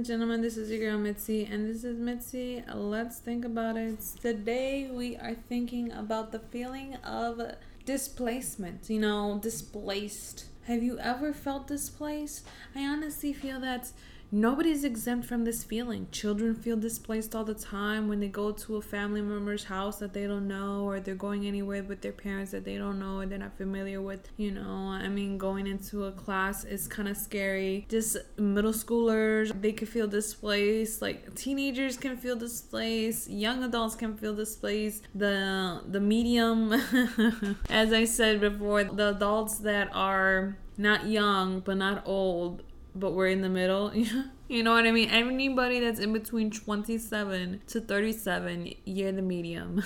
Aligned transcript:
And 0.00 0.06
gentlemen. 0.06 0.40
This 0.40 0.56
is 0.56 0.70
your 0.70 0.80
girl 0.80 0.98
Mitzi, 0.98 1.44
and 1.44 1.68
this 1.68 1.84
is 1.84 1.98
Mitzi. 1.98 2.64
Let's 2.74 3.18
think 3.18 3.44
about 3.44 3.76
it. 3.76 4.00
Today, 4.22 4.88
we 4.90 5.18
are 5.18 5.34
thinking 5.34 5.92
about 5.92 6.32
the 6.32 6.38
feeling 6.38 6.94
of 7.04 7.38
displacement. 7.84 8.88
You 8.88 9.00
know, 9.00 9.38
displaced. 9.42 10.46
Have 10.62 10.82
you 10.82 10.98
ever 11.00 11.34
felt 11.34 11.66
displaced? 11.66 12.46
I 12.74 12.80
honestly 12.80 13.34
feel 13.34 13.60
that 13.60 13.92
Nobody's 14.32 14.84
exempt 14.84 15.26
from 15.26 15.44
this 15.44 15.64
feeling. 15.64 16.06
Children 16.12 16.54
feel 16.54 16.76
displaced 16.76 17.34
all 17.34 17.42
the 17.42 17.54
time 17.54 18.08
when 18.08 18.20
they 18.20 18.28
go 18.28 18.52
to 18.52 18.76
a 18.76 18.82
family 18.82 19.22
member's 19.22 19.64
house 19.64 19.98
that 19.98 20.12
they 20.12 20.26
don't 20.26 20.46
know, 20.46 20.84
or 20.84 21.00
they're 21.00 21.16
going 21.16 21.46
anywhere 21.46 21.82
with 21.82 22.00
their 22.00 22.12
parents 22.12 22.52
that 22.52 22.64
they 22.64 22.76
don't 22.76 23.00
know 23.00 23.18
or 23.18 23.26
they're 23.26 23.38
not 23.38 23.56
familiar 23.56 24.00
with. 24.00 24.28
You 24.36 24.52
know, 24.52 24.90
I 24.90 25.08
mean, 25.08 25.36
going 25.36 25.66
into 25.66 26.04
a 26.04 26.12
class 26.12 26.64
is 26.64 26.86
kind 26.86 27.08
of 27.08 27.16
scary. 27.16 27.86
Just 27.88 28.16
middle 28.38 28.72
schoolers, 28.72 29.60
they 29.60 29.72
can 29.72 29.88
feel 29.88 30.06
displaced. 30.06 31.02
Like 31.02 31.34
teenagers 31.34 31.96
can 31.96 32.16
feel 32.16 32.36
displaced. 32.36 33.28
Young 33.28 33.64
adults 33.64 33.96
can 33.96 34.16
feel 34.16 34.34
displaced. 34.34 35.08
The 35.12 35.82
the 35.88 36.00
medium, 36.00 36.72
as 37.68 37.92
I 37.92 38.04
said 38.04 38.40
before, 38.40 38.84
the 38.84 39.10
adults 39.10 39.58
that 39.58 39.90
are 39.92 40.56
not 40.78 41.06
young 41.06 41.60
but 41.60 41.76
not 41.76 42.02
old 42.06 42.62
but 42.94 43.12
we're 43.12 43.28
in 43.28 43.40
the 43.40 43.48
middle. 43.48 43.92
you 44.48 44.62
know 44.62 44.72
what 44.72 44.86
I 44.86 44.92
mean? 44.92 45.08
Anybody 45.08 45.80
that's 45.80 46.00
in 46.00 46.12
between 46.12 46.50
27 46.50 47.62
to 47.68 47.80
37, 47.80 48.74
you're 48.84 49.12
the 49.12 49.22
medium. 49.22 49.82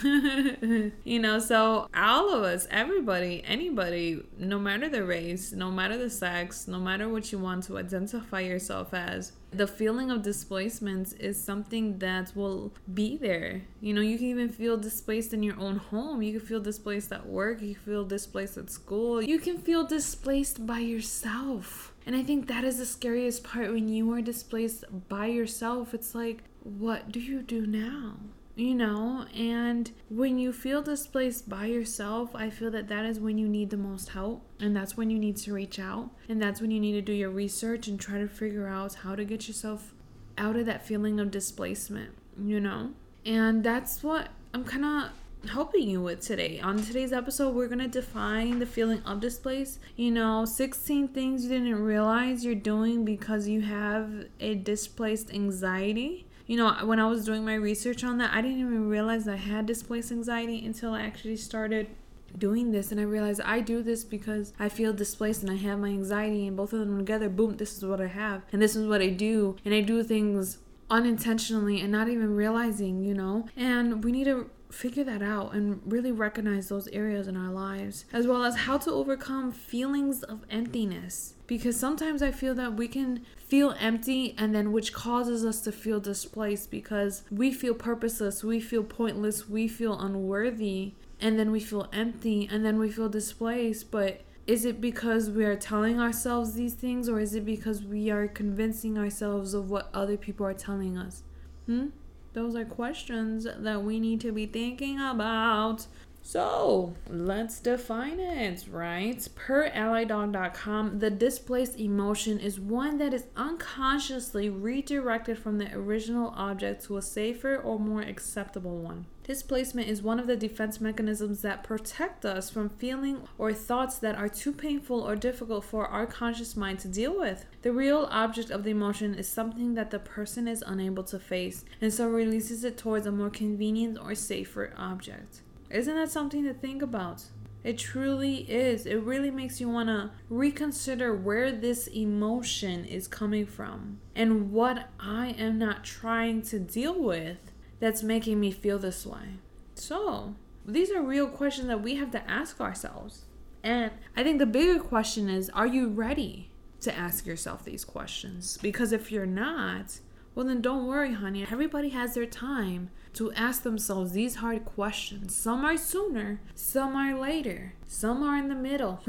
you 1.04 1.18
know, 1.18 1.38
so 1.38 1.88
all 1.94 2.34
of 2.34 2.42
us, 2.42 2.66
everybody, 2.70 3.42
anybody, 3.46 4.22
no 4.38 4.58
matter 4.58 4.88
the 4.88 5.04
race, 5.04 5.52
no 5.52 5.70
matter 5.70 5.96
the 5.96 6.10
sex, 6.10 6.66
no 6.66 6.78
matter 6.78 7.08
what 7.08 7.30
you 7.32 7.38
want 7.38 7.64
to 7.64 7.78
identify 7.78 8.40
yourself 8.40 8.94
as, 8.94 9.32
the 9.52 9.66
feeling 9.68 10.10
of 10.10 10.22
displacement 10.22 11.14
is 11.20 11.40
something 11.40 11.98
that 11.98 12.32
will 12.34 12.72
be 12.92 13.16
there. 13.16 13.62
You 13.80 13.94
know, 13.94 14.00
you 14.00 14.18
can 14.18 14.26
even 14.26 14.48
feel 14.48 14.76
displaced 14.76 15.32
in 15.32 15.42
your 15.44 15.58
own 15.60 15.76
home. 15.76 16.22
You 16.22 16.38
can 16.38 16.46
feel 16.46 16.60
displaced 16.60 17.12
at 17.12 17.26
work. 17.26 17.62
You 17.62 17.74
can 17.74 17.84
feel 17.84 18.04
displaced 18.04 18.58
at 18.58 18.70
school. 18.70 19.22
You 19.22 19.38
can 19.38 19.58
feel 19.58 19.84
displaced 19.84 20.66
by 20.66 20.80
yourself 20.80 21.93
and 22.06 22.14
I 22.14 22.22
think 22.22 22.46
that 22.48 22.64
is 22.64 22.78
the 22.78 22.86
scariest 22.86 23.44
part 23.44 23.72
when 23.72 23.88
you 23.88 24.12
are 24.12 24.20
displaced 24.20 24.84
by 25.08 25.26
yourself. 25.26 25.94
It's 25.94 26.14
like, 26.14 26.44
what 26.62 27.10
do 27.10 27.20
you 27.20 27.42
do 27.42 27.66
now? 27.66 28.16
You 28.56 28.74
know, 28.74 29.26
and 29.34 29.90
when 30.08 30.38
you 30.38 30.52
feel 30.52 30.80
displaced 30.80 31.48
by 31.48 31.66
yourself, 31.66 32.36
I 32.36 32.50
feel 32.50 32.70
that 32.70 32.86
that 32.88 33.04
is 33.04 33.18
when 33.18 33.36
you 33.36 33.48
need 33.48 33.70
the 33.70 33.76
most 33.76 34.10
help. 34.10 34.46
And 34.60 34.76
that's 34.76 34.96
when 34.96 35.10
you 35.10 35.18
need 35.18 35.36
to 35.38 35.52
reach 35.52 35.80
out. 35.80 36.10
And 36.28 36.40
that's 36.40 36.60
when 36.60 36.70
you 36.70 36.78
need 36.78 36.92
to 36.92 37.02
do 37.02 37.12
your 37.12 37.30
research 37.30 37.88
and 37.88 37.98
try 37.98 38.20
to 38.20 38.28
figure 38.28 38.68
out 38.68 38.94
how 38.94 39.16
to 39.16 39.24
get 39.24 39.48
yourself 39.48 39.92
out 40.38 40.54
of 40.56 40.66
that 40.66 40.86
feeling 40.86 41.18
of 41.18 41.32
displacement, 41.32 42.10
you 42.40 42.60
know? 42.60 42.90
And 43.26 43.64
that's 43.64 44.04
what 44.04 44.28
I'm 44.52 44.64
kind 44.64 44.84
of 44.84 45.10
helping 45.48 45.88
you 45.88 46.00
with 46.00 46.20
today. 46.20 46.60
On 46.60 46.82
today's 46.82 47.12
episode, 47.12 47.54
we're 47.54 47.68
going 47.68 47.78
to 47.78 47.88
define 47.88 48.58
the 48.58 48.66
feeling 48.66 49.02
of 49.04 49.20
displaced. 49.20 49.78
You 49.96 50.10
know, 50.10 50.44
16 50.44 51.08
things 51.08 51.44
you 51.44 51.50
didn't 51.50 51.82
realize 51.82 52.44
you're 52.44 52.54
doing 52.54 53.04
because 53.04 53.48
you 53.48 53.62
have 53.62 54.26
a 54.40 54.54
displaced 54.54 55.32
anxiety. 55.32 56.26
You 56.46 56.56
know, 56.58 56.72
when 56.84 57.00
I 57.00 57.06
was 57.06 57.24
doing 57.24 57.44
my 57.44 57.54
research 57.54 58.04
on 58.04 58.18
that, 58.18 58.32
I 58.32 58.42
didn't 58.42 58.60
even 58.60 58.88
realize 58.88 59.26
I 59.26 59.36
had 59.36 59.66
displaced 59.66 60.12
anxiety 60.12 60.64
until 60.64 60.92
I 60.92 61.02
actually 61.02 61.36
started 61.36 61.88
doing 62.36 62.72
this 62.72 62.90
and 62.90 63.00
I 63.00 63.04
realized 63.04 63.40
I 63.42 63.60
do 63.60 63.82
this 63.82 64.02
because 64.04 64.52
I 64.58 64.68
feel 64.68 64.92
displaced 64.92 65.42
and 65.42 65.50
I 65.52 65.56
have 65.56 65.78
my 65.78 65.88
anxiety 65.88 66.46
and 66.46 66.56
both 66.56 66.72
of 66.72 66.80
them 66.80 66.98
together, 66.98 67.28
boom, 67.28 67.56
this 67.56 67.76
is 67.76 67.84
what 67.84 68.00
I 68.00 68.08
have 68.08 68.42
and 68.52 68.60
this 68.60 68.74
is 68.74 68.86
what 68.86 69.00
I 69.00 69.08
do 69.08 69.56
and 69.64 69.72
I 69.72 69.80
do 69.80 70.02
things 70.02 70.58
unintentionally 70.90 71.80
and 71.80 71.90
not 71.90 72.08
even 72.08 72.34
realizing, 72.34 73.02
you 73.02 73.14
know. 73.14 73.46
And 73.56 74.04
we 74.04 74.12
need 74.12 74.24
to 74.24 74.50
figure 74.74 75.04
that 75.04 75.22
out 75.22 75.54
and 75.54 75.80
really 75.86 76.12
recognize 76.12 76.68
those 76.68 76.88
areas 76.88 77.28
in 77.28 77.36
our 77.36 77.52
lives, 77.52 78.04
as 78.12 78.26
well 78.26 78.44
as 78.44 78.56
how 78.56 78.76
to 78.78 78.90
overcome 78.90 79.52
feelings 79.52 80.22
of 80.22 80.44
emptiness. 80.50 81.34
Because 81.46 81.78
sometimes 81.78 82.22
I 82.22 82.32
feel 82.32 82.54
that 82.56 82.74
we 82.74 82.88
can 82.88 83.24
feel 83.46 83.74
empty, 83.78 84.34
and 84.36 84.54
then 84.54 84.72
which 84.72 84.92
causes 84.92 85.44
us 85.44 85.60
to 85.62 85.72
feel 85.72 86.00
displaced 86.00 86.70
because 86.70 87.22
we 87.30 87.52
feel 87.52 87.74
purposeless, 87.74 88.42
we 88.42 88.60
feel 88.60 88.82
pointless, 88.82 89.48
we 89.48 89.68
feel 89.68 89.98
unworthy, 89.98 90.92
and 91.20 91.38
then 91.38 91.50
we 91.50 91.60
feel 91.60 91.88
empty, 91.92 92.48
and 92.50 92.64
then 92.64 92.78
we 92.78 92.90
feel 92.90 93.08
displaced. 93.08 93.90
But 93.90 94.22
is 94.46 94.64
it 94.64 94.80
because 94.80 95.30
we 95.30 95.44
are 95.44 95.56
telling 95.56 96.00
ourselves 96.00 96.54
these 96.54 96.74
things, 96.74 97.08
or 97.08 97.20
is 97.20 97.34
it 97.34 97.44
because 97.44 97.82
we 97.82 98.10
are 98.10 98.26
convincing 98.26 98.98
ourselves 98.98 99.54
of 99.54 99.70
what 99.70 99.88
other 99.94 100.16
people 100.16 100.44
are 100.44 100.54
telling 100.54 100.98
us? 100.98 101.22
Hmm? 101.66 101.88
Those 102.34 102.56
are 102.56 102.64
questions 102.64 103.46
that 103.58 103.82
we 103.82 104.00
need 104.00 104.20
to 104.22 104.32
be 104.32 104.46
thinking 104.46 105.00
about. 105.00 105.86
So 106.26 106.94
let's 107.08 107.60
define 107.60 108.18
it, 108.18 108.64
right? 108.70 109.28
Per 109.36 109.68
AlleyDog.com, 109.70 110.98
the 110.98 111.10
displaced 111.10 111.78
emotion 111.78 112.40
is 112.40 112.58
one 112.58 112.98
that 112.98 113.14
is 113.14 113.26
unconsciously 113.36 114.48
redirected 114.48 115.38
from 115.38 115.58
the 115.58 115.72
original 115.74 116.32
object 116.36 116.84
to 116.86 116.96
a 116.96 117.02
safer 117.02 117.56
or 117.56 117.78
more 117.78 118.00
acceptable 118.00 118.78
one. 118.78 119.06
Displacement 119.24 119.88
is 119.88 120.02
one 120.02 120.20
of 120.20 120.26
the 120.26 120.36
defense 120.36 120.82
mechanisms 120.82 121.40
that 121.40 121.64
protect 121.64 122.26
us 122.26 122.50
from 122.50 122.68
feeling 122.68 123.22
or 123.38 123.54
thoughts 123.54 123.96
that 123.98 124.16
are 124.16 124.28
too 124.28 124.52
painful 124.52 125.00
or 125.00 125.16
difficult 125.16 125.64
for 125.64 125.86
our 125.86 126.04
conscious 126.04 126.54
mind 126.54 126.78
to 126.80 126.88
deal 126.88 127.18
with. 127.18 127.46
The 127.62 127.72
real 127.72 128.06
object 128.10 128.50
of 128.50 128.64
the 128.64 128.70
emotion 128.70 129.14
is 129.14 129.26
something 129.26 129.72
that 129.74 129.90
the 129.90 129.98
person 129.98 130.46
is 130.46 130.62
unable 130.66 131.04
to 131.04 131.18
face, 131.18 131.64
and 131.80 131.90
so 131.90 132.06
releases 132.06 132.64
it 132.64 132.76
towards 132.76 133.06
a 133.06 133.12
more 133.12 133.30
convenient 133.30 133.98
or 133.98 134.14
safer 134.14 134.74
object. 134.76 135.40
Isn't 135.70 135.96
that 135.96 136.10
something 136.10 136.44
to 136.44 136.52
think 136.52 136.82
about? 136.82 137.24
It 137.64 137.78
truly 137.78 138.40
is. 138.40 138.84
It 138.84 138.96
really 138.96 139.30
makes 139.30 139.58
you 139.58 139.70
want 139.70 139.88
to 139.88 140.10
reconsider 140.28 141.14
where 141.16 141.50
this 141.50 141.86
emotion 141.86 142.84
is 142.84 143.08
coming 143.08 143.46
from 143.46 144.00
and 144.14 144.52
what 144.52 144.90
I 145.00 145.28
am 145.28 145.58
not 145.58 145.82
trying 145.82 146.42
to 146.42 146.58
deal 146.58 147.02
with 147.02 147.38
that's 147.80 148.02
making 148.02 148.40
me 148.40 148.50
feel 148.50 148.78
this 148.78 149.06
way. 149.06 149.38
So, 149.74 150.34
these 150.64 150.90
are 150.90 151.02
real 151.02 151.28
questions 151.28 151.68
that 151.68 151.82
we 151.82 151.96
have 151.96 152.10
to 152.12 152.30
ask 152.30 152.60
ourselves. 152.60 153.24
And 153.62 153.92
I 154.16 154.22
think 154.22 154.38
the 154.38 154.46
bigger 154.46 154.78
question 154.78 155.28
is 155.28 155.50
are 155.50 155.66
you 155.66 155.88
ready 155.88 156.50
to 156.80 156.96
ask 156.96 157.26
yourself 157.26 157.64
these 157.64 157.84
questions? 157.84 158.58
Because 158.60 158.92
if 158.92 159.10
you're 159.10 159.26
not, 159.26 160.00
well, 160.34 160.46
then 160.46 160.60
don't 160.60 160.86
worry, 160.86 161.14
honey. 161.14 161.46
Everybody 161.50 161.90
has 161.90 162.14
their 162.14 162.26
time 162.26 162.90
to 163.14 163.32
ask 163.32 163.62
themselves 163.62 164.12
these 164.12 164.36
hard 164.36 164.64
questions. 164.64 165.36
Some 165.36 165.64
are 165.64 165.76
sooner, 165.76 166.40
some 166.54 166.96
are 166.96 167.18
later, 167.18 167.74
some 167.86 168.22
are 168.22 168.36
in 168.36 168.48
the 168.48 168.54
middle, 168.56 169.00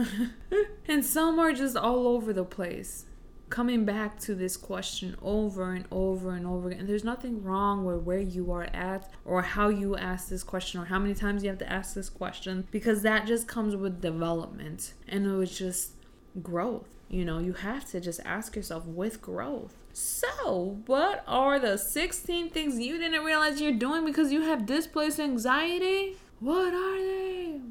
and 0.88 1.04
some 1.04 1.40
are 1.40 1.52
just 1.52 1.75
all 1.75 2.08
over 2.08 2.31
the 2.31 2.46
place. 2.46 3.06
Coming 3.50 3.85
back 3.85 4.19
to 4.22 4.35
this 4.35 4.57
question 4.57 5.16
over 5.22 5.74
and 5.74 5.86
over 5.92 6.31
and 6.31 6.47
over 6.47 6.69
again. 6.69 6.81
And 6.81 6.89
there's 6.89 7.03
nothing 7.03 7.44
wrong 7.44 7.86
with 7.86 8.01
where 8.01 8.19
you 8.19 8.51
are 8.51 8.68
at 8.74 9.12
or 9.24 9.42
how 9.42 9.69
you 9.69 9.95
ask 9.95 10.30
this 10.30 10.44
question 10.44 10.81
or 10.81 10.86
how 10.86 11.00
many 11.00 11.13
times 11.13 11.44
you 11.44 11.50
have 11.50 11.59
to 11.59 11.71
ask 11.71 11.94
this 11.94 12.09
question 12.09 12.68
because 12.71 13.01
that 13.03 13.27
just 13.27 13.47
comes 13.47 13.75
with 13.75 14.01
development 14.01 14.94
and 15.07 15.25
it 15.25 15.31
was 15.31 15.57
just 15.57 15.92
growth. 16.42 16.89
You 17.07 17.24
know, 17.24 17.39
you 17.39 17.53
have 17.53 17.86
to 17.92 18.01
just 18.01 18.19
ask 18.25 18.56
yourself 18.56 18.86
with 18.86 19.21
growth 19.21 19.75
so, 19.98 20.81
what 20.88 21.24
are 21.25 21.57
the 21.57 21.77
16 21.77 22.50
things 22.50 22.77
you 22.77 22.98
didn't 22.98 23.24
realize 23.24 23.62
you're 23.62 23.71
doing 23.71 24.03
because 24.03 24.30
you 24.30 24.41
have 24.41 24.65
displaced 24.65 25.21
anxiety? 25.21 26.18
What 26.41 26.74
are 26.74 26.98
they? 26.98 27.62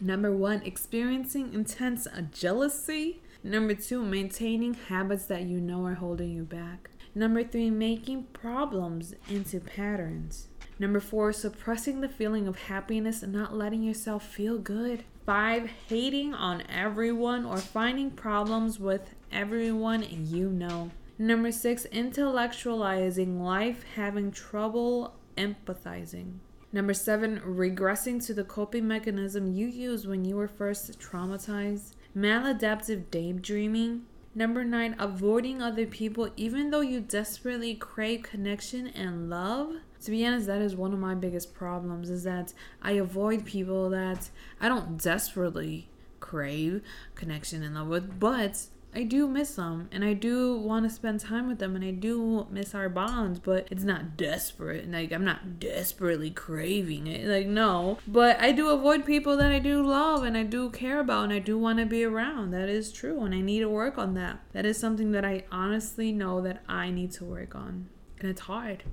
Number 0.00 0.34
one, 0.34 0.62
experiencing 0.62 1.52
intense 1.52 2.08
jealousy. 2.32 3.20
Number 3.46 3.74
two, 3.74 4.02
maintaining 4.02 4.74
habits 4.74 5.26
that 5.26 5.42
you 5.42 5.60
know 5.60 5.84
are 5.84 5.94
holding 5.94 6.32
you 6.32 6.42
back. 6.42 6.90
Number 7.14 7.44
three, 7.44 7.70
making 7.70 8.24
problems 8.32 9.14
into 9.30 9.60
patterns. 9.60 10.48
Number 10.80 10.98
four, 10.98 11.32
suppressing 11.32 12.00
the 12.00 12.08
feeling 12.08 12.48
of 12.48 12.62
happiness 12.62 13.22
and 13.22 13.32
not 13.32 13.54
letting 13.56 13.84
yourself 13.84 14.26
feel 14.26 14.58
good. 14.58 15.04
Five, 15.24 15.70
hating 15.88 16.34
on 16.34 16.64
everyone 16.68 17.44
or 17.44 17.58
finding 17.58 18.10
problems 18.10 18.80
with 18.80 19.14
everyone 19.30 20.04
you 20.10 20.50
know. 20.50 20.90
Number 21.16 21.52
six, 21.52 21.86
intellectualizing 21.92 23.40
life, 23.40 23.84
having 23.94 24.32
trouble 24.32 25.14
empathizing. 25.36 26.38
Number 26.72 26.94
seven, 26.94 27.38
regressing 27.46 28.26
to 28.26 28.34
the 28.34 28.42
coping 28.42 28.88
mechanism 28.88 29.54
you 29.54 29.68
used 29.68 30.08
when 30.08 30.24
you 30.24 30.34
were 30.34 30.48
first 30.48 30.98
traumatized. 30.98 31.94
Maladaptive 32.16 33.10
daydreaming. 33.10 34.06
Number 34.34 34.64
nine, 34.64 34.96
avoiding 34.98 35.60
other 35.60 35.86
people 35.86 36.30
even 36.36 36.70
though 36.70 36.80
you 36.80 37.00
desperately 37.00 37.74
crave 37.74 38.22
connection 38.22 38.86
and 38.88 39.28
love. 39.28 39.74
To 40.02 40.10
be 40.10 40.26
honest, 40.26 40.46
that 40.46 40.62
is 40.62 40.74
one 40.74 40.94
of 40.94 40.98
my 40.98 41.14
biggest 41.14 41.54
problems 41.54 42.08
is 42.08 42.24
that 42.24 42.54
I 42.80 42.92
avoid 42.92 43.44
people 43.44 43.90
that 43.90 44.30
I 44.60 44.68
don't 44.68 45.02
desperately 45.02 45.88
crave 46.20 46.82
connection 47.14 47.62
and 47.62 47.74
love 47.74 47.88
with, 47.88 48.18
but 48.18 48.66
I 48.96 49.02
do 49.02 49.28
miss 49.28 49.56
them 49.56 49.90
and 49.92 50.02
I 50.02 50.14
do 50.14 50.56
want 50.56 50.88
to 50.88 50.90
spend 50.90 51.20
time 51.20 51.48
with 51.48 51.58
them 51.58 51.76
and 51.76 51.84
I 51.84 51.90
do 51.90 52.46
miss 52.50 52.74
our 52.74 52.88
bonds, 52.88 53.38
but 53.38 53.68
it's 53.70 53.84
not 53.84 54.16
desperate. 54.16 54.84
And 54.84 54.94
like, 54.94 55.12
I'm 55.12 55.24
not 55.24 55.60
desperately 55.60 56.30
craving 56.30 57.06
it. 57.06 57.26
Like, 57.26 57.46
no. 57.46 57.98
But 58.08 58.40
I 58.40 58.52
do 58.52 58.70
avoid 58.70 59.04
people 59.04 59.36
that 59.36 59.52
I 59.52 59.58
do 59.58 59.86
love 59.86 60.22
and 60.22 60.34
I 60.34 60.44
do 60.44 60.70
care 60.70 60.98
about 60.98 61.24
and 61.24 61.32
I 61.34 61.40
do 61.40 61.58
want 61.58 61.78
to 61.78 61.84
be 61.84 62.04
around. 62.04 62.52
That 62.52 62.70
is 62.70 62.90
true. 62.90 63.22
And 63.22 63.34
I 63.34 63.42
need 63.42 63.60
to 63.60 63.68
work 63.68 63.98
on 63.98 64.14
that. 64.14 64.40
That 64.54 64.64
is 64.64 64.78
something 64.78 65.12
that 65.12 65.26
I 65.26 65.44
honestly 65.52 66.10
know 66.10 66.40
that 66.40 66.62
I 66.66 66.90
need 66.90 67.12
to 67.12 67.24
work 67.26 67.54
on. 67.54 67.90
And 68.18 68.30
it's 68.30 68.40
hard. 68.42 68.84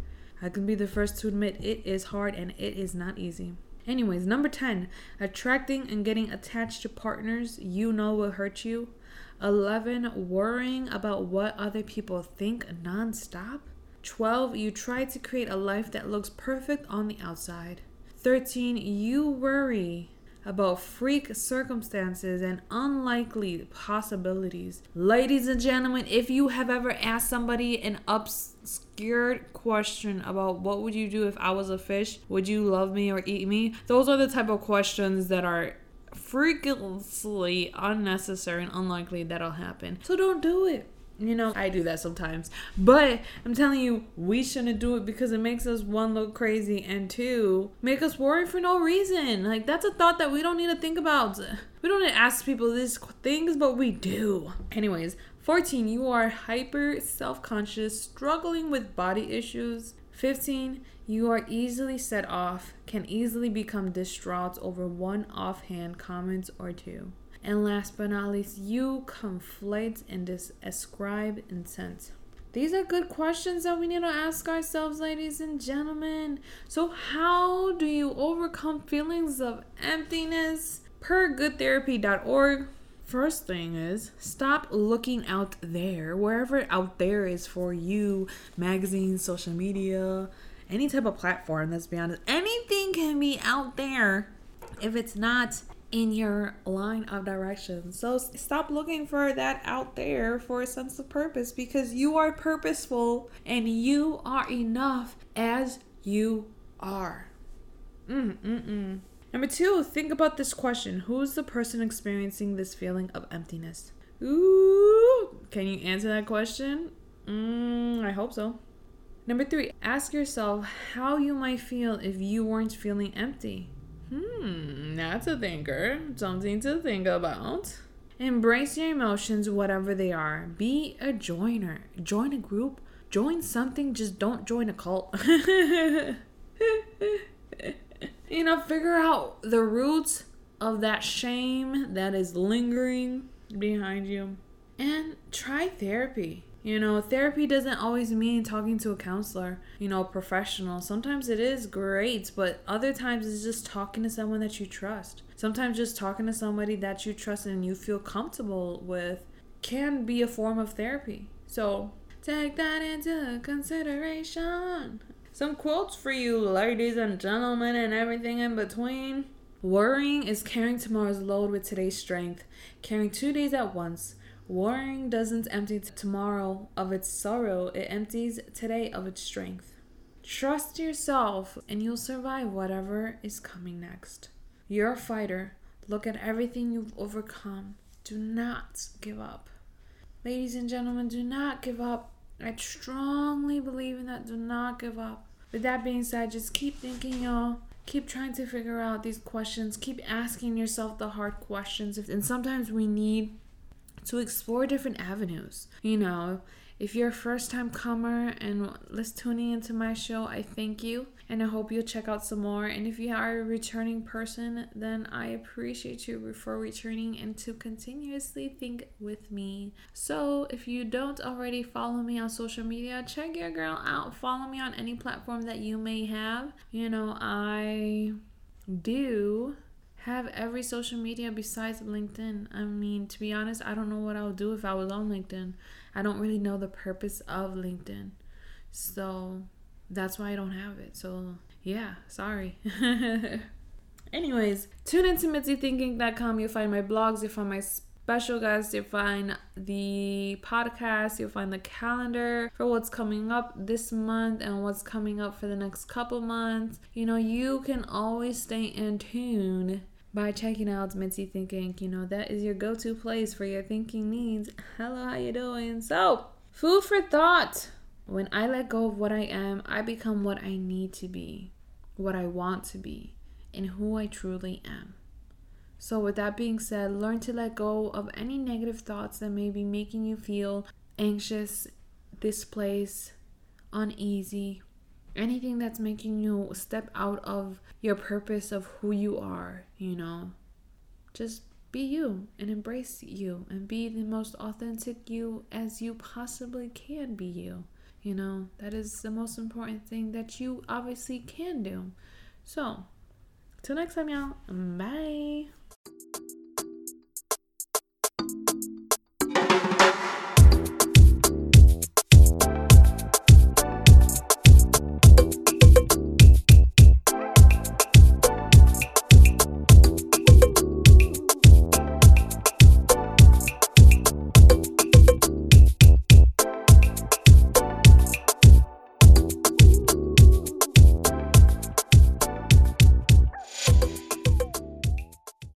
I 0.42 0.50
can 0.50 0.66
be 0.66 0.76
the 0.76 0.86
first 0.86 1.18
to 1.20 1.30
admit 1.30 1.64
it 1.64 1.82
is 1.86 2.06
hard 2.06 2.36
and 2.36 2.52
it 2.58 2.78
is 2.78 2.94
not 2.94 3.18
easy. 3.18 3.54
Anyways, 3.88 4.26
number 4.26 4.50
10, 4.50 4.90
attracting 5.22 5.90
and 5.90 6.04
getting 6.04 6.30
attached 6.30 6.82
to 6.82 6.90
partners 6.90 7.58
you 7.60 7.94
know 7.94 8.14
will 8.16 8.32
hurt 8.32 8.66
you. 8.66 8.90
11, 9.42 10.30
worrying 10.30 10.90
about 10.90 11.26
what 11.26 11.58
other 11.58 11.84
people 11.84 12.22
think 12.24 12.66
nonstop. 12.84 13.62
12, 14.04 14.56
you 14.56 14.72
try 14.72 15.06
to 15.06 15.20
create 15.20 15.50
a 15.50 15.56
life 15.56 15.92
that 15.92 16.10
looks 16.10 16.30
perfect 16.30 16.86
on 16.90 17.08
the 17.08 17.18
outside. 17.22 17.82
13, 18.18 18.78
you 18.78 19.30
worry 19.30 20.10
about 20.46 20.80
freak 20.80 21.34
circumstances 21.36 22.42
and 22.42 22.62
unlikely 22.70 23.68
possibilities. 23.74 24.84
Ladies 24.94 25.48
and 25.48 25.60
gentlemen, 25.60 26.06
if 26.10 26.30
you 26.30 26.50
have 26.50 26.70
ever 26.70 26.92
asked 26.92 27.30
somebody 27.30 27.82
an 27.82 28.00
obscure 28.08 29.40
question 29.54 30.22
about 30.22 30.60
what 30.60 30.82
would 30.82 30.96
you 30.96 31.10
do 31.10 31.28
if 31.28 31.38
I 31.38 31.52
was 31.52 31.70
a 31.70 31.78
fish, 31.78 32.20
would 32.28 32.48
you 32.48 32.64
love 32.64 32.94
me 32.94 33.12
or 33.12 33.24
eat 33.26 33.48
me? 33.48 33.76
Those 33.88 34.10
are 34.10 34.18
the 34.18 34.28
type 34.28 34.50
of 34.50 34.62
questions 34.62 35.30
that 35.30 35.46
are 35.46 35.76
freakishly 36.16 37.72
unnecessary 37.76 38.64
and 38.64 38.72
unlikely 38.74 39.24
that'll 39.24 39.52
happen. 39.52 40.00
So 40.04 40.16
don't 40.16 40.42
do 40.42 40.66
it. 40.66 40.88
You 41.20 41.36
know, 41.36 41.54
I 41.56 41.70
do 41.70 41.84
that 41.84 42.00
sometimes. 42.00 42.50
But 42.78 43.22
I'm 43.46 43.54
telling 43.54 43.80
you, 43.80 44.06
we 44.18 44.44
shouldn't 44.44 44.80
do 44.80 44.96
it 44.96 45.06
because 45.06 45.32
it 45.32 45.40
makes 45.40 45.68
us 45.68 45.82
one 45.82 46.14
look 46.14 46.34
crazy 46.34 46.84
and 46.84 47.10
two 47.10 47.72
make 47.82 48.02
us 48.02 48.18
worry 48.18 48.48
for 48.48 48.60
no 48.60 48.80
reason. 48.80 49.44
Like 49.44 49.68
that's 49.68 49.86
a 49.86 49.94
thought 49.94 50.18
that 50.18 50.32
we 50.32 50.42
don't 50.42 50.58
need 50.58 50.72
to 50.72 50.76
think 50.76 50.98
about. 50.98 51.38
We 51.82 51.90
don't 51.90 52.02
need 52.02 52.10
to 52.10 52.16
ask 52.16 52.44
people 52.46 52.74
these 52.74 52.98
things, 53.22 53.56
but 53.56 53.78
we 53.78 53.92
do. 53.92 54.54
Anyways, 54.72 55.16
14, 55.40 55.88
you 55.88 56.08
are 56.08 56.30
hyper 56.30 57.00
self-conscious, 57.00 58.02
struggling 58.02 58.72
with 58.72 58.96
body 58.96 59.34
issues. 59.34 59.94
15, 60.14 60.86
you 61.06 61.30
are 61.30 61.46
easily 61.50 61.98
set 61.98 62.28
off, 62.30 62.74
can 62.86 63.06
easily 63.06 63.50
become 63.50 63.92
distraught 63.92 64.58
over 64.62 64.88
one 64.88 65.26
offhand 65.34 65.98
comment 65.98 66.50
or 66.58 66.72
two. 66.72 67.12
And 67.44 67.64
last 67.64 67.98
but 67.98 68.12
not 68.12 68.32
least, 68.32 68.58
you 68.58 69.04
conflate 69.06 70.04
and 70.08 70.30
ascribe 70.64 71.44
intent. 71.50 72.12
These 72.54 72.74
are 72.74 72.84
good 72.84 73.10
questions 73.10 73.64
that 73.64 73.80
we 73.80 73.88
need 73.88 74.02
to 74.02 74.08
ask 74.08 74.48
ourselves, 74.48 75.00
ladies 75.00 75.42
and 75.42 75.60
gentlemen. 75.60 76.40
So, 76.70 76.90
how 76.90 77.74
do 77.74 77.86
you 77.88 78.14
overcome 78.14 78.82
feelings 78.82 79.42
of 79.42 79.64
emptiness? 79.82 80.82
Per 81.00 81.36
goodtherapy.org, 81.36 82.68
first 83.06 83.48
thing 83.48 83.76
is 83.76 84.12
stop 84.18 84.68
looking 84.72 85.26
out 85.28 85.56
there, 85.62 86.16
wherever 86.16 86.66
out 86.70 86.98
there 86.98 87.26
is 87.26 87.48
for 87.48 87.74
you 87.74 88.28
magazines, 88.58 89.24
social 89.24 89.54
media, 89.54 90.30
any 90.70 90.90
type 90.90 91.06
of 91.06 91.18
platform, 91.18 91.72
let's 91.72 91.88
be 91.88 91.98
honest. 91.98 92.22
Anything 92.28 92.94
can 92.94 93.20
be 93.20 93.40
out 93.44 93.78
there 93.78 94.32
if 94.82 94.96
it's 94.96 95.16
not 95.16 95.62
in 95.92 96.12
your 96.12 96.56
line 96.66 97.04
of 97.06 97.24
direction. 97.24 97.92
So 97.92 98.18
stop 98.18 98.72
looking 98.72 99.06
for 99.06 99.32
that 99.32 99.62
out 99.64 99.96
there 99.96 100.40
for 100.40 100.64
a 100.64 100.68
sense 100.68 100.98
of 100.98 101.08
purpose 101.08 101.52
because 101.52 101.94
you 101.94 102.18
are 102.18 102.32
purposeful 102.32 103.30
and 103.46 103.70
you 103.70 104.20
are 104.26 104.50
enough 104.52 105.16
as 105.36 105.78
you 106.02 106.48
are. 106.80 107.28
Mm-mm-mm. 108.10 109.02
Number 109.34 109.48
two, 109.48 109.84
think 109.84 110.12
about 110.12 110.38
this 110.38 110.54
question 110.54 111.02
Who's 111.02 111.34
the 111.34 111.44
person 111.44 111.82
experiencing 111.82 112.56
this 112.56 112.76
feeling 112.76 113.10
of 113.16 113.26
emptiness? 113.32 113.92
Ooh, 114.22 115.40
can 115.50 115.68
you 115.68 115.80
answer 115.80 116.08
that 116.10 116.28
question? 116.28 116.92
Mm, 117.26 118.06
I 118.06 118.12
hope 118.12 118.32
so. 118.32 118.60
Number 119.26 119.44
three, 119.44 119.72
ask 119.82 120.14
yourself 120.14 120.68
how 120.94 121.18
you 121.18 121.34
might 121.34 121.60
feel 121.60 121.96
if 121.96 122.22
you 122.22 122.46
weren't 122.46 122.74
feeling 122.74 123.14
empty. 123.16 123.70
Hmm, 124.10 124.96
that's 124.96 125.26
a 125.26 125.38
thinker. 125.38 126.00
Something 126.16 126.60
to 126.62 126.80
think 126.80 127.08
about. 127.08 127.76
Embrace 128.20 128.78
your 128.78 128.92
emotions, 128.92 129.50
whatever 129.50 129.96
they 129.96 130.12
are. 130.12 130.50
Be 130.58 130.96
a 131.02 131.12
joiner. 131.12 131.86
Join 132.02 132.34
a 132.34 132.38
group. 132.38 132.82
Join 133.10 133.42
something. 133.42 133.94
Just 133.94 134.20
don't 134.20 134.46
join 134.46 134.70
a 134.70 134.74
cult. 134.74 135.16
you 138.30 138.44
know, 138.44 138.60
figure 138.62 138.96
out 138.96 139.42
the 139.42 139.62
roots 139.62 140.24
of 140.60 140.82
that 140.82 141.04
shame 141.04 141.94
that 141.94 142.16
is 142.16 142.36
lingering 142.36 143.30
behind 143.58 144.08
you. 144.08 144.38
And 144.80 145.16
try 145.32 145.68
therapy. 145.68 146.46
You 146.64 146.80
know, 146.80 147.02
therapy 147.02 147.46
doesn't 147.46 147.78
always 147.78 148.12
mean 148.12 148.44
talking 148.44 148.78
to 148.80 148.92
a 148.92 148.96
counselor, 148.96 149.60
you 149.80 149.90
know, 149.90 150.06
professional. 150.06 150.80
Sometimes 150.80 151.28
it 151.28 151.42
is 151.42 151.68
great, 151.68 152.32
but 152.38 152.64
other 152.66 152.94
times 152.94 153.28
it's 153.28 153.44
just 153.44 153.66
talking 153.66 154.02
to 154.04 154.10
someone 154.10 154.40
that 154.40 154.62
you 154.62 154.66
trust. 154.66 155.24
Sometimes 155.36 155.76
just 155.76 155.98
talking 155.98 156.26
to 156.26 156.34
somebody 156.34 156.78
that 156.78 157.06
you 157.06 157.14
trust 157.14 157.46
and 157.46 157.66
you 157.66 157.76
feel 157.76 158.00
comfortable 158.00 158.82
with 158.86 159.26
can 159.62 160.06
be 160.06 160.22
a 160.22 160.28
form 160.28 160.58
of 160.58 160.74
therapy. 160.74 161.28
So 161.48 161.92
take 162.24 162.56
that 162.56 162.82
into 162.82 163.40
consideration. 163.44 165.02
Some 165.32 165.56
quotes 165.56 165.96
for 165.96 166.12
you, 166.12 166.40
ladies 166.40 166.98
and 166.98 167.20
gentlemen, 167.20 167.76
and 167.76 167.94
everything 167.94 168.40
in 168.40 168.56
between. 168.56 169.26
Worrying 169.62 170.24
is 170.24 170.42
carrying 170.44 170.80
tomorrow's 170.80 171.20
load 171.20 171.52
with 171.52 171.64
today's 171.64 171.98
strength, 171.98 172.44
carrying 172.82 173.12
two 173.12 173.32
days 173.32 173.54
at 173.54 173.76
once 173.76 174.16
Worrying 174.48 175.10
doesn't 175.10 175.48
empty 175.52 175.80
tomorrow 175.80 176.68
of 176.76 176.92
its 176.92 177.08
sorrow, 177.08 177.68
it 177.68 177.88
empties 177.90 178.42
today 178.54 178.92
of 178.92 179.08
its 179.08 179.22
strength. 179.22 179.74
Trust 180.22 180.80
yourself 180.80 181.58
and 181.70 181.82
you'll 181.82 181.98
survive 181.98 182.50
whatever 182.50 183.20
is 183.24 183.40
coming 183.40 183.80
next. 183.80 184.30
You're 184.68 184.92
a 184.92 184.98
fighter. 184.98 185.56
Look 185.88 186.06
at 186.06 186.22
everything 186.22 186.72
you've 186.72 186.94
overcome. 186.98 187.76
Do 188.04 188.18
not 188.18 188.86
give 189.00 189.20
up. 189.20 189.50
Ladies 190.26 190.56
and 190.56 190.68
gentlemen, 190.68 191.08
do 191.08 191.24
not 191.24 191.62
give 191.62 191.80
up. 191.80 192.13
I 192.44 192.56
strongly 192.58 193.60
believe 193.60 193.98
in 193.98 194.06
that. 194.08 194.26
Do 194.26 194.36
not 194.36 194.80
give 194.80 195.00
up. 195.00 195.26
With 195.52 195.62
that 195.64 195.84
being 195.84 196.04
said, 196.04 196.32
just 196.32 196.54
keep 196.54 196.80
thinking, 196.80 197.24
y'all. 197.24 197.60
Keep 197.86 198.08
trying 198.08 198.34
to 198.34 198.46
figure 198.46 198.80
out 198.80 199.04
these 199.04 199.18
questions. 199.18 199.78
Keep 199.78 200.02
asking 200.10 200.58
yourself 200.58 200.98
the 200.98 201.10
hard 201.10 201.36
questions. 201.42 201.98
And 201.98 202.24
sometimes 202.24 202.72
we 202.72 202.88
need 202.88 203.38
to 204.06 204.18
explore 204.20 204.66
different 204.66 205.00
avenues. 205.00 205.68
You 205.82 205.98
know, 205.98 206.42
if 206.84 206.96
you're 206.96 207.08
a 207.08 207.14
first 207.14 207.50
time 207.50 207.70
comer 207.70 208.34
and 208.42 208.70
just 208.94 209.18
tuning 209.18 209.54
into 209.54 209.72
my 209.72 209.94
show, 209.94 210.26
I 210.26 210.42
thank 210.42 210.84
you 210.84 211.08
and 211.30 211.42
I 211.42 211.46
hope 211.46 211.72
you'll 211.72 211.84
check 211.84 212.10
out 212.10 212.26
some 212.26 212.40
more. 212.40 212.66
And 212.66 212.86
if 212.86 213.00
you 213.00 213.16
are 213.16 213.40
a 213.40 213.44
returning 213.44 214.02
person, 214.02 214.68
then 214.76 215.08
I 215.10 215.28
appreciate 215.28 216.10
you 216.10 216.34
for 216.34 216.60
returning 216.60 217.18
and 217.18 217.38
to 217.38 217.54
continuously 217.54 218.50
think 218.50 218.90
with 219.00 219.32
me. 219.32 219.72
So 219.94 220.46
if 220.50 220.68
you 220.68 220.84
don't 220.84 221.22
already 221.22 221.64
follow 221.64 222.02
me 222.04 222.20
on 222.20 222.30
social 222.30 222.66
media, 222.66 223.02
check 223.08 223.38
your 223.38 223.52
girl 223.52 223.82
out. 223.86 224.14
Follow 224.14 224.50
me 224.50 224.60
on 224.60 224.74
any 224.74 224.96
platform 224.96 225.44
that 225.44 225.60
you 225.60 225.78
may 225.78 226.06
have. 226.08 226.52
You 226.72 226.90
know, 226.90 227.16
I 227.18 228.12
do 228.82 229.56
have 230.06 230.28
every 230.34 230.64
social 230.64 230.98
media 230.98 231.32
besides 231.32 231.82
LinkedIn. 231.82 232.48
I 232.54 232.64
mean, 232.64 233.08
to 233.08 233.20
be 233.20 233.32
honest, 233.32 233.62
I 233.66 233.74
don't 233.74 233.88
know 233.90 234.00
what 234.00 234.18
I 234.18 234.24
would 234.24 234.36
do 234.36 234.52
if 234.54 234.66
I 234.66 234.74
was 234.74 234.92
on 234.92 235.10
LinkedIn. 235.10 235.54
I 235.96 236.02
don't 236.02 236.20
really 236.20 236.40
know 236.40 236.58
the 236.58 236.68
purpose 236.68 237.22
of 237.22 237.52
LinkedIn. 237.52 238.10
So 238.72 239.44
that's 239.90 240.20
why 240.20 240.32
I 240.32 240.36
don't 240.36 240.52
have 240.52 240.78
it. 240.80 240.98
So 240.98 241.36
yeah, 241.64 241.96
sorry. 242.08 242.58
Anyways, 244.14 244.68
tune 244.84 245.06
into 245.06 245.28
MitziThinking.com. 245.28 246.38
You'll 246.38 246.50
find 246.50 246.70
my 246.70 246.82
blogs, 246.82 247.22
you'll 247.22 247.32
find 247.32 247.50
my 247.50 247.62
special 247.62 248.42
guests, 248.42 248.74
you'll 248.74 248.84
find 248.84 249.38
the 249.56 250.38
podcast, 250.44 251.18
you'll 251.18 251.30
find 251.30 251.54
the 251.54 251.60
calendar 251.60 252.52
for 252.58 252.68
what's 252.68 252.90
coming 252.90 253.32
up 253.32 253.54
this 253.56 253.94
month 253.94 254.42
and 254.42 254.64
what's 254.64 254.84
coming 254.84 255.22
up 255.22 255.40
for 255.40 255.48
the 255.48 255.56
next 255.56 255.86
couple 255.86 256.20
months. 256.20 256.80
You 256.94 257.06
know, 257.06 257.16
you 257.16 257.62
can 257.62 257.86
always 257.86 258.42
stay 258.42 258.66
in 258.66 259.00
tune 259.00 259.84
by 260.14 260.32
checking 260.32 260.70
out 260.70 260.96
Mitzi 260.96 261.26
Thinking. 261.26 261.76
You 261.80 261.88
know, 261.88 262.06
that 262.06 262.30
is 262.30 262.44
your 262.44 262.54
go-to 262.54 262.94
place 262.94 263.34
for 263.34 263.46
your 263.46 263.64
thinking 263.64 264.10
needs. 264.10 264.50
Hello, 264.78 265.06
how 265.06 265.16
you 265.16 265.32
doing? 265.32 265.82
So, 265.82 266.28
food 266.52 266.84
for 266.84 267.02
thought. 267.02 267.70
When 268.06 268.30
I 268.32 268.48
let 268.48 268.70
go 268.70 268.88
of 268.88 268.98
what 268.98 269.12
I 269.12 269.22
am, 269.22 269.64
I 269.66 269.82
become 269.82 270.24
what 270.24 270.44
I 270.44 270.58
need 270.58 270.94
to 270.94 271.08
be, 271.08 271.54
what 271.96 272.16
I 272.16 272.26
want 272.26 272.66
to 272.66 272.78
be, 272.78 273.16
and 273.54 273.68
who 273.68 273.98
I 273.98 274.08
truly 274.08 274.62
am. 274.66 274.94
So, 275.80 276.00
with 276.00 276.16
that 276.18 276.38
being 276.38 276.60
said, 276.60 276.92
learn 276.92 277.20
to 277.22 277.34
let 277.34 277.56
go 277.56 277.88
of 277.90 278.10
any 278.14 278.38
negative 278.38 278.82
thoughts 278.82 279.20
that 279.20 279.30
may 279.30 279.50
be 279.50 279.64
making 279.64 280.06
you 280.06 280.16
feel 280.16 280.68
anxious, 281.00 281.68
displaced, 282.20 283.14
uneasy, 283.72 284.62
anything 285.16 285.60
that's 285.60 285.80
making 285.80 286.20
you 286.20 286.50
step 286.54 286.90
out 286.96 287.24
of 287.24 287.60
your 287.82 287.96
purpose 287.96 288.52
of 288.52 288.66
who 288.66 288.92
you 288.92 289.18
are, 289.18 289.66
you 289.78 289.96
know. 289.96 290.32
Just 291.14 291.44
be 291.72 291.82
you 291.82 292.28
and 292.40 292.50
embrace 292.50 293.02
you 293.02 293.46
and 293.50 293.68
be 293.68 293.90
the 293.90 294.04
most 294.04 294.36
authentic 294.36 295.10
you 295.10 295.44
as 295.52 295.82
you 295.82 295.96
possibly 295.96 296.70
can 296.70 297.16
be 297.16 297.26
you. 297.26 297.64
You 298.02 298.16
know, 298.16 298.48
that 298.60 298.74
is 298.74 299.02
the 299.02 299.12
most 299.12 299.38
important 299.38 299.88
thing 299.88 300.12
that 300.12 300.40
you 300.40 300.64
obviously 300.68 301.20
can 301.20 301.64
do. 301.64 301.92
So, 302.44 302.84
till 303.62 303.76
next 303.76 303.96
time, 303.96 304.10
y'all. 304.10 304.36
Bye. 304.48 305.48